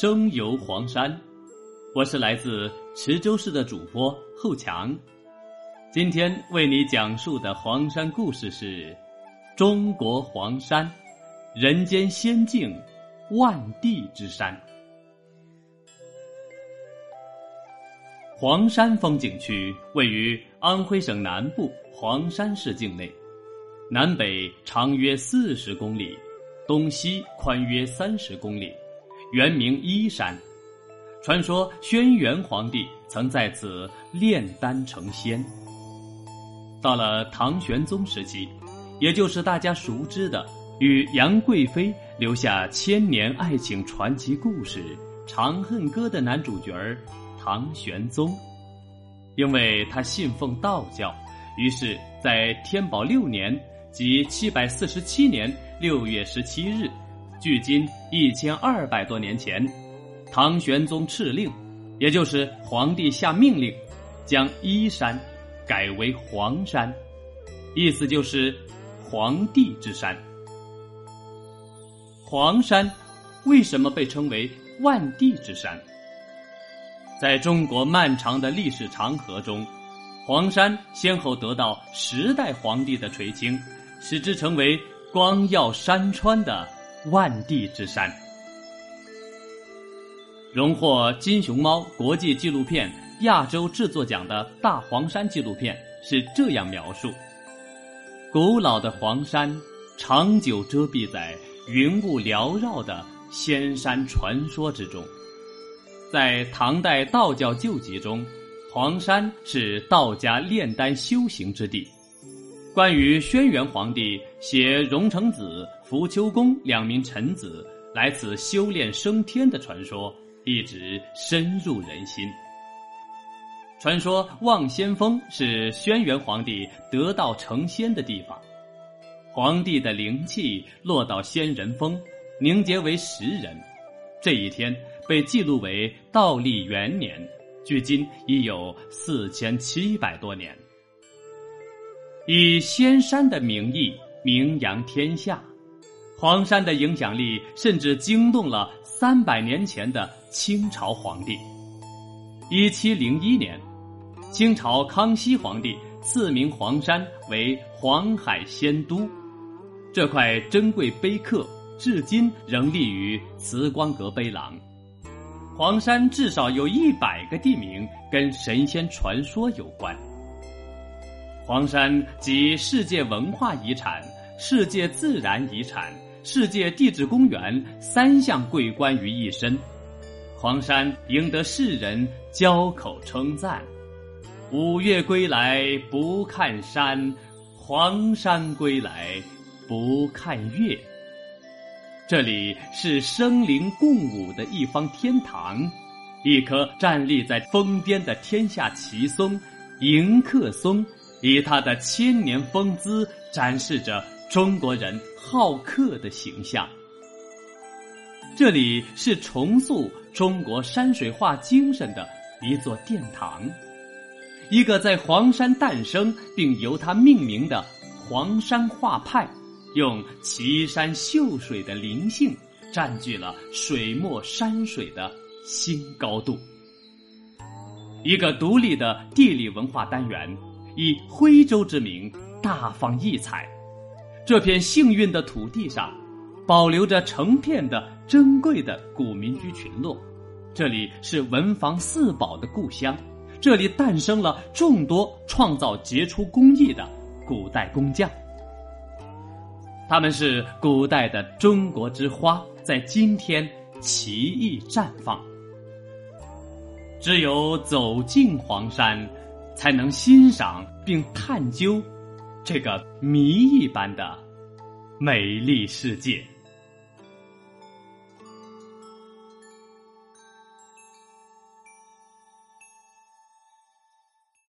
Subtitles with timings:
[0.00, 1.20] 声游黄山，
[1.92, 4.96] 我是来自池州市的主播后强。
[5.90, 8.96] 今天为你讲述的黄山故事是：
[9.56, 10.88] 中国黄山，
[11.52, 12.80] 人间仙境，
[13.32, 14.56] 万地之山。
[18.36, 23.12] 黄山风景区位于安徽省南部黄山市境内，
[23.90, 26.16] 南北长约四十公里，
[26.68, 28.72] 东西宽约三十公里。
[29.32, 30.36] 原名依山，
[31.22, 35.44] 传说轩辕皇帝曾在此炼丹成仙。
[36.80, 38.48] 到了唐玄宗时期，
[39.00, 40.46] 也就是大家熟知的
[40.80, 44.82] 与杨贵妃留下千年爱情传奇故事
[45.26, 46.72] 《长恨歌》的男主角
[47.38, 48.32] 唐玄宗，
[49.36, 51.14] 因为他信奉道教，
[51.58, 53.54] 于是，在天宝六年
[53.92, 56.88] 即七百四十七年六月十七日。
[57.40, 59.64] 距今一千二百多年前，
[60.32, 61.50] 唐玄宗敕令，
[61.98, 63.72] 也就是皇帝下命令，
[64.26, 65.18] 将依山
[65.66, 66.92] 改为黄山，
[67.74, 68.54] 意思就是
[69.04, 70.16] 皇帝之山。
[72.24, 72.90] 黄山
[73.44, 75.80] 为什么被称为万地之山？
[77.20, 79.66] 在中国漫长的历史长河中，
[80.26, 83.58] 黄山先后得到十代皇帝的垂青，
[84.00, 84.78] 使之成为
[85.12, 86.68] 光耀山川的。
[87.10, 88.12] 万地之山，
[90.52, 92.90] 荣获金熊猫国际纪录片
[93.22, 97.12] 亚洲制作奖的大黄山纪录片是这样描述：
[98.32, 99.54] 古老的黄山，
[99.96, 101.34] 长久遮蔽在
[101.68, 105.04] 云雾缭绕的仙山传说之中。
[106.12, 108.24] 在唐代道教旧籍中，
[108.72, 111.86] 黄山是道家炼丹修行之地。
[112.78, 122.24] 关于轩辕皇帝携荣成子、扶丘公两名臣子来此修炼升天的传说，一直深入人心。
[123.80, 128.40] 传说望仙峰是轩辕皇帝得道成仙的地方，
[129.32, 132.00] 皇帝的灵气落到仙人峰，
[132.40, 133.60] 凝结为石人。
[134.22, 134.72] 这一天
[135.08, 137.20] 被记录为道历元年，
[137.66, 140.56] 距今已有四千七百多年。
[142.30, 143.90] 以仙山的名义
[144.22, 145.42] 名扬天下，
[146.18, 151.38] 黄山的影响力甚至惊动了三百年前的清朝皇帝。
[152.50, 153.58] 一七零一年，
[154.30, 159.08] 清朝康熙皇帝赐名黄山为黄海仙都。
[159.90, 161.46] 这块珍贵碑刻
[161.78, 164.54] 至今仍立于慈光阁碑廊。
[165.56, 169.96] 黄山至少有一百个地名跟神仙传说有关。
[171.48, 174.02] 黄山集世界文化遗产、
[174.38, 175.90] 世界自然遗产、
[176.22, 179.56] 世界地质公园三项桂冠于一身，
[180.36, 183.62] 黄山赢得世人交口称赞。
[184.52, 187.14] 五岳归来不看山，
[187.56, 189.14] 黄山归来
[189.66, 190.78] 不看岳。
[192.06, 195.58] 这里是生灵共舞的一方天堂，
[196.26, 199.40] 一棵站立在峰巅的天下奇松——
[199.80, 200.84] 迎客松。
[201.20, 206.68] 以他的千年风姿，展示着中国人好客的形象。
[208.36, 212.08] 这里是重塑中国山水画精神的
[212.40, 213.42] 一座殿堂，
[214.48, 217.64] 一个在黄山诞生并由它命名的
[218.08, 219.28] 黄山画派，
[219.74, 222.36] 用奇山秀水的灵性，
[222.72, 225.10] 占据了水墨山水的
[225.44, 226.38] 新高度。
[228.04, 230.36] 一个独立的地理文化单元。
[230.78, 232.08] 以徽州之名
[232.40, 233.48] 大放异彩，
[234.24, 235.92] 这片幸运的土地上，
[236.46, 240.00] 保留着成片的珍贵的古民居群落。
[240.54, 242.96] 这里是文房四宝的故乡，
[243.40, 246.88] 这里诞生了众多创造杰出工艺的
[247.26, 248.08] 古代工匠。
[249.88, 253.44] 他们是古代的中国之花，在今天
[253.80, 255.20] 奇异绽放。
[257.00, 258.96] 只有走进黄山。
[259.58, 261.82] 才能欣赏并探究
[262.44, 264.16] 这个谜一般的
[265.00, 266.24] 美丽世界。